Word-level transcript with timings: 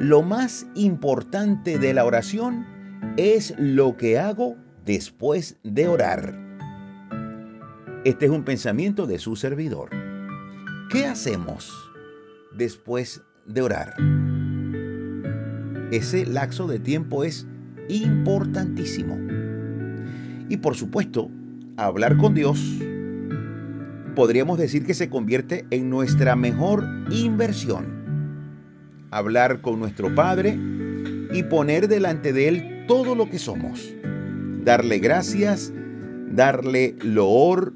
lo 0.00 0.22
más 0.22 0.66
importante 0.74 1.78
de 1.78 1.92
la 1.92 2.06
oración 2.06 2.64
es 3.18 3.54
lo 3.58 3.98
que 3.98 4.18
hago 4.18 4.56
después 4.86 5.58
de 5.62 5.88
orar. 5.88 6.34
Este 8.06 8.24
es 8.24 8.30
un 8.30 8.42
pensamiento 8.42 9.06
de 9.06 9.18
su 9.18 9.36
servidor. 9.36 9.90
¿Qué 10.90 11.04
hacemos 11.04 11.70
después 12.56 13.22
de 13.44 13.60
orar? 13.60 13.94
Ese 15.92 16.24
lapso 16.24 16.66
de 16.66 16.78
tiempo 16.78 17.22
es 17.22 17.46
importantísimo. 17.90 19.18
Y 20.48 20.56
por 20.56 20.76
supuesto, 20.76 21.30
hablar 21.76 22.16
con 22.16 22.34
Dios 22.34 22.58
podríamos 24.16 24.58
decir 24.58 24.86
que 24.86 24.94
se 24.94 25.10
convierte 25.10 25.66
en 25.70 25.90
nuestra 25.90 26.36
mejor 26.36 26.86
inversión. 27.10 27.99
Hablar 29.10 29.60
con 29.60 29.78
nuestro 29.80 30.14
Padre 30.14 30.58
y 31.32 31.42
poner 31.44 31.88
delante 31.88 32.32
de 32.32 32.48
Él 32.48 32.84
todo 32.86 33.14
lo 33.14 33.28
que 33.28 33.38
somos. 33.38 33.92
Darle 34.64 34.98
gracias, 34.98 35.72
darle 36.32 36.94
loor. 37.02 37.72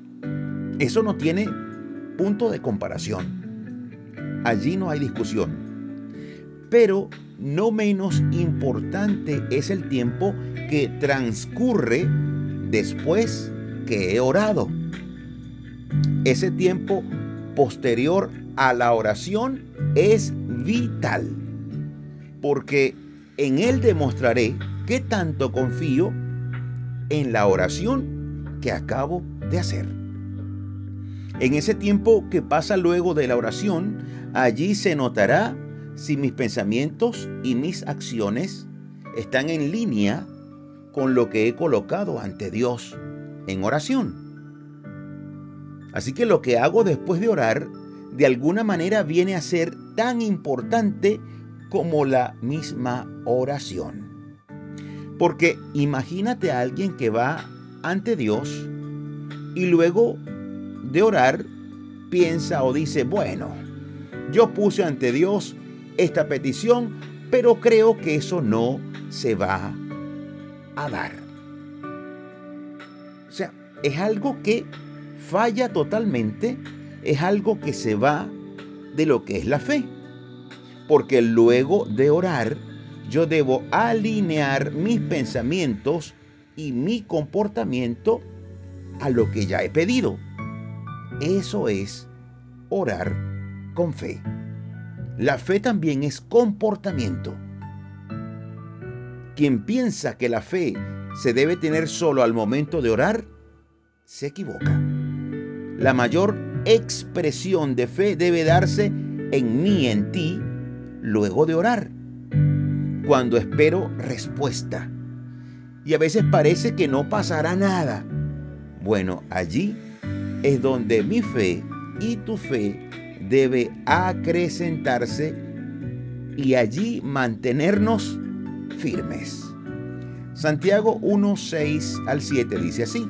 Eso 0.79 1.03
no 1.03 1.17
tiene 1.17 1.49
punto 2.17 2.51
de 2.51 2.61
comparación. 2.61 4.43
Allí 4.45 4.77
no 4.77 4.91
hay 4.91 5.01
discusión. 5.01 5.51
Pero 6.71 7.09
no 7.39 7.71
menos 7.71 8.23
importante 8.31 9.43
es 9.51 9.71
el 9.71 9.89
tiempo 9.89 10.35
que 10.71 10.89
transcurre 11.01 12.07
después 12.71 13.53
que 13.87 14.15
he 14.15 14.21
orado 14.21 14.69
ese 16.25 16.51
tiempo 16.51 17.03
posterior 17.55 18.31
a 18.57 18.73
la 18.73 18.93
oración 18.93 19.63
es 19.95 20.33
vital, 20.63 21.35
porque 22.41 22.95
en 23.39 23.59
él 23.59 23.81
demostraré 23.81 24.55
qué 24.87 25.01
tanto 25.01 25.51
confío 25.51 26.13
en 27.09 27.33
la 27.33 27.47
oración 27.47 28.59
que 28.61 28.71
acabo 28.71 29.23
de 29.51 29.59
hacer. 29.59 29.87
En 31.41 31.55
ese 31.55 31.75
tiempo 31.75 32.25
que 32.31 32.43
pasa 32.43 32.77
luego 32.77 33.15
de 33.15 33.27
la 33.27 33.37
oración, 33.37 33.99
allí 34.35 34.75
se 34.75 34.95
notará 34.95 35.57
si 35.97 36.17
mis 36.17 36.33
pensamientos 36.33 37.29
y 37.43 37.55
mis 37.55 37.83
acciones 37.87 38.67
están 39.17 39.51
en 39.51 39.73
línea 39.73 40.27
con 40.93 41.15
lo 41.15 41.29
que 41.29 41.49
he 41.49 41.55
colocado 41.55 42.21
ante 42.21 42.51
Dios 42.51 42.97
en 43.47 43.65
oración. 43.65 44.15
Así 45.93 46.13
que 46.13 46.27
lo 46.27 46.41
que 46.41 46.59
hago 46.59 46.85
después 46.85 47.21
de 47.21 47.29
orar, 47.29 47.69
de 48.15 48.27
alguna 48.27 48.63
manera 48.63 49.03
viene 49.03 49.35
a 49.35 49.41
ser 49.41 49.75
tan 49.97 50.23
importante 50.23 51.21
como 51.69 52.05
la 52.05 52.37
misma 52.41 53.11
oración. 53.25 54.39
Porque 55.19 55.59
imagínate 55.73 56.53
a 56.53 56.61
alguien 56.61 56.97
que 56.97 57.11
va 57.11 57.45
ante 57.83 58.15
Dios 58.15 58.69
y 59.57 59.67
luego 59.67 60.17
de 60.93 61.03
orar 61.03 61.45
piensa 62.11 62.63
o 62.63 62.73
dice, 62.73 63.03
bueno, 63.03 63.53
yo 64.33 64.55
puse 64.55 64.85
ante 64.85 65.11
Dios 65.11 65.57
esta 65.97 66.29
petición, 66.29 66.95
pero 67.31 67.61
creo 67.61 67.97
que 67.99 68.17
eso 68.17 68.41
no 68.41 68.81
se 69.09 69.35
va 69.35 69.75
a 70.77 70.89
dar. 70.89 71.13
O 73.29 73.33
sea, 73.33 73.53
es 73.83 73.99
algo 73.99 74.41
que 74.45 74.65
falla 75.29 75.73
totalmente 75.73 76.57
es 77.05 77.23
algo 77.23 77.61
que 77.61 77.73
se 77.73 77.95
va 77.95 78.29
de 78.97 79.07
lo 79.07 79.25
que 79.25 79.39
es 79.39 79.47
la 79.47 79.59
fe. 79.59 79.85
Porque 80.89 81.23
luego 81.23 81.85
de 81.87 82.11
orar, 82.11 82.57
yo 83.09 83.27
debo 83.27 83.63
alinear 83.71 84.73
mis 84.73 85.01
pensamientos 85.01 86.15
y 86.57 86.73
mi 86.73 87.03
comportamiento 87.03 88.21
a 89.01 89.11
lo 89.11 89.31
que 89.31 89.47
ya 89.47 89.63
he 89.63 89.71
pedido. 89.71 90.19
Eso 91.21 91.69
es 91.69 92.09
orar 92.71 93.15
con 93.75 93.93
fe. 93.93 94.21
La 95.19 95.39
fe 95.39 95.61
también 95.61 96.03
es 96.03 96.21
comportamiento. 96.21 97.35
Quien 99.37 99.65
piensa 99.65 100.17
que 100.17 100.29
la 100.29 100.41
fe 100.41 100.75
se 101.23 101.33
debe 101.33 101.57
tener 101.57 101.89
solo 101.89 102.23
al 102.23 102.33
momento 102.33 102.83
de 102.83 102.91
orar, 102.91 103.25
se 104.05 104.27
equivoca. 104.27 104.81
La 105.79 105.93
mayor 105.93 106.37
expresión 106.65 107.77
de 107.77 107.87
fe 107.87 108.17
debe 108.17 108.45
darse 108.45 108.87
en 109.33 109.63
mí, 109.63 109.87
en 109.87 110.11
ti, 110.13 110.41
luego 111.01 111.47
de 111.47 111.55
orar, 111.55 111.91
cuando 113.07 113.37
espero 113.37 113.91
respuesta. 113.99 114.91
Y 115.85 115.95
a 115.95 115.99
veces 115.99 116.25
parece 116.31 116.75
que 116.75 116.89
no 116.89 117.09
pasará 117.09 117.55
nada. 117.55 118.05
Bueno, 118.83 119.23
allí 119.31 119.77
es 120.43 120.63
donde 120.63 121.03
mi 121.03 121.21
fe 121.21 121.63
y 122.01 122.17
tu 122.17 122.37
fe 122.37 122.89
debe 123.29 123.71
acrecentarse 123.87 125.35
y 126.37 126.55
allí 126.55 127.01
mantenernos 127.03 128.19
firmes. 128.79 129.45
Santiago 130.35 130.99
1, 131.03 131.37
6 131.37 131.97
al 132.07 132.21
7 132.21 132.59
dice 132.59 132.83
así 132.83 133.09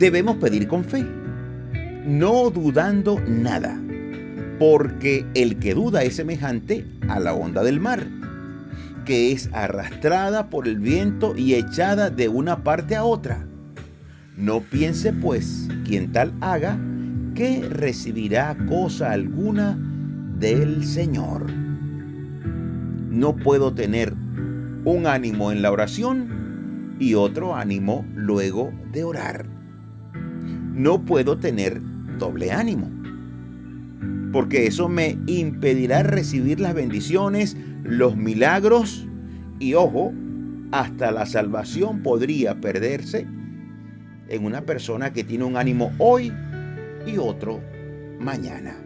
debemos 0.00 0.36
pedir 0.36 0.66
con 0.66 0.82
fe, 0.82 1.04
no 2.06 2.48
dudando 2.48 3.20
nada, 3.28 3.78
porque 4.58 5.26
el 5.34 5.58
que 5.58 5.74
duda 5.74 6.02
es 6.02 6.16
semejante 6.16 6.86
a 7.08 7.20
la 7.20 7.34
onda 7.34 7.62
del 7.62 7.80
mar, 7.80 8.06
que 9.04 9.30
es 9.30 9.50
arrastrada 9.52 10.48
por 10.48 10.66
el 10.66 10.78
viento 10.78 11.36
y 11.36 11.52
echada 11.52 12.08
de 12.08 12.30
una 12.30 12.64
parte 12.64 12.96
a 12.96 13.04
otra. 13.04 13.44
No 14.38 14.60
piense 14.60 15.12
pues 15.12 15.68
quien 15.84 16.10
tal 16.12 16.32
haga 16.40 16.78
que 17.34 17.68
recibirá 17.68 18.56
cosa 18.70 19.12
alguna 19.12 19.78
del 20.38 20.82
Señor. 20.82 21.44
No 23.10 23.36
puedo 23.36 23.74
tener 23.74 24.14
un 24.86 25.06
ánimo 25.06 25.52
en 25.52 25.60
la 25.60 25.70
oración 25.70 26.96
y 26.98 27.12
otro 27.12 27.54
ánimo 27.54 28.06
luego 28.14 28.72
de 28.92 29.04
orar 29.04 29.49
no 30.82 31.04
puedo 31.04 31.38
tener 31.38 31.80
doble 32.18 32.52
ánimo. 32.52 32.90
Porque 34.32 34.66
eso 34.66 34.88
me 34.88 35.18
impedirá 35.26 36.02
recibir 36.02 36.60
las 36.60 36.74
bendiciones, 36.74 37.56
los 37.82 38.16
milagros 38.16 39.06
y 39.58 39.74
ojo, 39.74 40.12
hasta 40.72 41.10
la 41.10 41.26
salvación 41.26 42.02
podría 42.02 42.60
perderse 42.60 43.26
en 44.28 44.44
una 44.44 44.62
persona 44.62 45.12
que 45.12 45.24
tiene 45.24 45.44
un 45.44 45.56
ánimo 45.56 45.92
hoy 45.98 46.32
y 47.06 47.18
otro 47.18 47.60
mañana. 48.20 48.76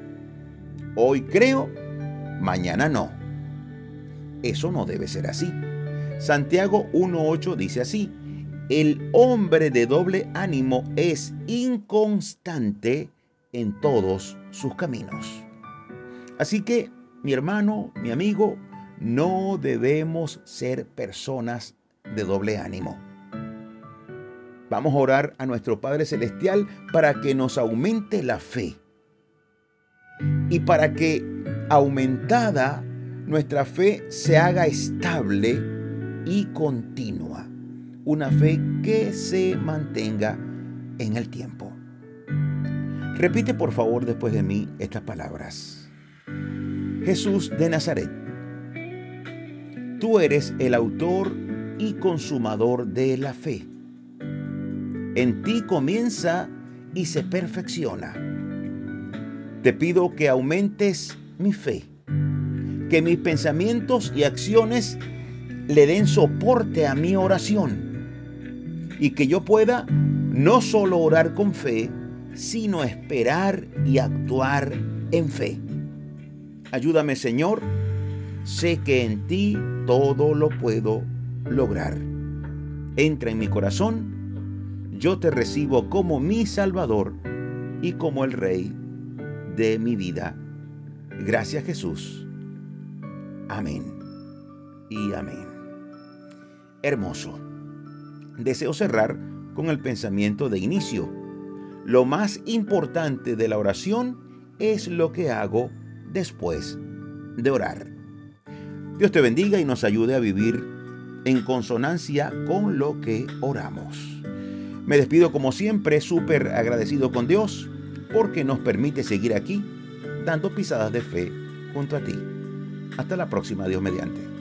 Hoy 0.96 1.22
creo, 1.22 1.68
mañana 2.40 2.88
no. 2.88 3.10
Eso 4.42 4.72
no 4.72 4.86
debe 4.86 5.06
ser 5.06 5.26
así. 5.26 5.52
Santiago 6.18 6.86
1.8 6.92 7.56
dice 7.56 7.82
así, 7.82 8.10
el 8.70 9.10
hombre 9.12 9.70
de 9.70 9.86
doble 9.86 10.26
ánimo 10.32 10.84
es 10.96 11.34
inconstante 11.46 13.10
en 13.52 13.78
todos 13.80 14.38
sus 14.50 14.74
caminos. 14.74 15.44
Así 16.38 16.62
que, 16.62 16.90
mi 17.22 17.32
hermano, 17.34 17.92
mi 18.02 18.10
amigo, 18.10 18.56
no 18.98 19.58
debemos 19.60 20.40
ser 20.44 20.86
personas 20.86 21.74
de 22.16 22.24
doble 22.24 22.56
ánimo. 22.56 22.98
Vamos 24.70 24.94
a 24.94 24.96
orar 24.96 25.34
a 25.38 25.44
nuestro 25.44 25.80
Padre 25.80 26.06
Celestial 26.06 26.66
para 26.92 27.20
que 27.20 27.34
nos 27.34 27.58
aumente 27.58 28.22
la 28.22 28.38
fe 28.38 28.74
y 30.48 30.58
para 30.60 30.94
que 30.94 31.22
aumentada 31.68 32.82
nuestra 33.26 33.64
fe 33.66 34.02
se 34.10 34.38
haga 34.38 34.66
estable 34.66 35.60
y 36.24 36.46
continua 36.46 37.46
una 38.06 38.30
fe 38.30 38.60
que 38.82 39.12
se 39.14 39.56
mantenga 39.56 40.38
en 40.98 41.16
el 41.16 41.28
tiempo. 41.30 41.72
Repite 43.16 43.54
por 43.54 43.72
favor 43.72 44.04
después 44.04 44.34
de 44.34 44.42
mí 44.42 44.68
estas 44.78 45.02
palabras. 45.02 45.90
Jesús 47.04 47.50
de 47.58 47.70
Nazaret, 47.70 48.10
tú 50.00 50.20
eres 50.20 50.52
el 50.58 50.74
autor 50.74 51.32
y 51.78 51.94
consumador 51.94 52.86
de 52.86 53.16
la 53.16 53.32
fe. 53.32 53.66
En 55.14 55.42
ti 55.42 55.62
comienza 55.62 56.48
y 56.92 57.06
se 57.06 57.22
perfecciona. 57.22 58.12
Te 59.62 59.72
pido 59.72 60.14
que 60.14 60.28
aumentes 60.28 61.16
mi 61.38 61.54
fe, 61.54 61.84
que 62.90 63.00
mis 63.00 63.16
pensamientos 63.16 64.12
y 64.14 64.24
acciones 64.24 64.98
le 65.68 65.86
den 65.86 66.06
soporte 66.06 66.86
a 66.86 66.94
mi 66.94 67.16
oración 67.16 67.83
y 68.98 69.10
que 69.10 69.26
yo 69.26 69.44
pueda 69.44 69.86
no 69.88 70.60
solo 70.60 70.98
orar 70.98 71.34
con 71.34 71.54
fe, 71.54 71.90
sino 72.34 72.82
esperar 72.82 73.66
y 73.84 73.98
actuar 73.98 74.72
en 75.12 75.28
fe. 75.28 75.58
Ayúdame 76.72 77.14
Señor, 77.14 77.62
sé 78.42 78.78
que 78.78 79.04
en 79.04 79.26
ti 79.26 79.56
todo 79.86 80.34
lo 80.34 80.48
puedo 80.48 81.02
lograr. 81.44 81.96
Entra 82.96 83.30
en 83.30 83.38
mi 83.38 83.48
corazón, 83.48 84.94
yo 84.98 85.18
te 85.18 85.30
recibo 85.30 85.88
como 85.88 86.20
mi 86.20 86.46
Salvador 86.46 87.12
y 87.82 87.92
como 87.92 88.24
el 88.24 88.32
Rey 88.32 88.72
de 89.56 89.78
mi 89.78 89.96
vida. 89.96 90.36
Gracias 91.26 91.64
Jesús. 91.64 92.26
Amén 93.48 93.84
y 94.90 95.12
amén. 95.12 95.46
Hermoso. 96.82 97.53
Deseo 98.38 98.72
cerrar 98.72 99.18
con 99.54 99.66
el 99.66 99.80
pensamiento 99.80 100.48
de 100.48 100.58
inicio. 100.58 101.08
Lo 101.84 102.04
más 102.04 102.40
importante 102.46 103.36
de 103.36 103.48
la 103.48 103.58
oración 103.58 104.18
es 104.58 104.88
lo 104.88 105.12
que 105.12 105.30
hago 105.30 105.70
después 106.12 106.78
de 107.36 107.50
orar. 107.50 107.86
Dios 108.98 109.12
te 109.12 109.20
bendiga 109.20 109.60
y 109.60 109.64
nos 109.64 109.84
ayude 109.84 110.14
a 110.14 110.20
vivir 110.20 110.64
en 111.24 111.42
consonancia 111.42 112.32
con 112.46 112.78
lo 112.78 113.00
que 113.00 113.26
oramos. 113.40 114.22
Me 114.86 114.96
despido 114.96 115.32
como 115.32 115.52
siempre 115.52 116.00
súper 116.00 116.48
agradecido 116.48 117.10
con 117.10 117.26
Dios 117.26 117.68
porque 118.12 118.44
nos 118.44 118.58
permite 118.60 119.02
seguir 119.02 119.34
aquí 119.34 119.64
dando 120.24 120.54
pisadas 120.54 120.92
de 120.92 121.00
fe 121.00 121.32
junto 121.72 121.96
a 121.96 122.00
ti. 122.00 122.14
Hasta 122.96 123.16
la 123.16 123.28
próxima, 123.28 123.66
Dios 123.66 123.82
mediante. 123.82 124.33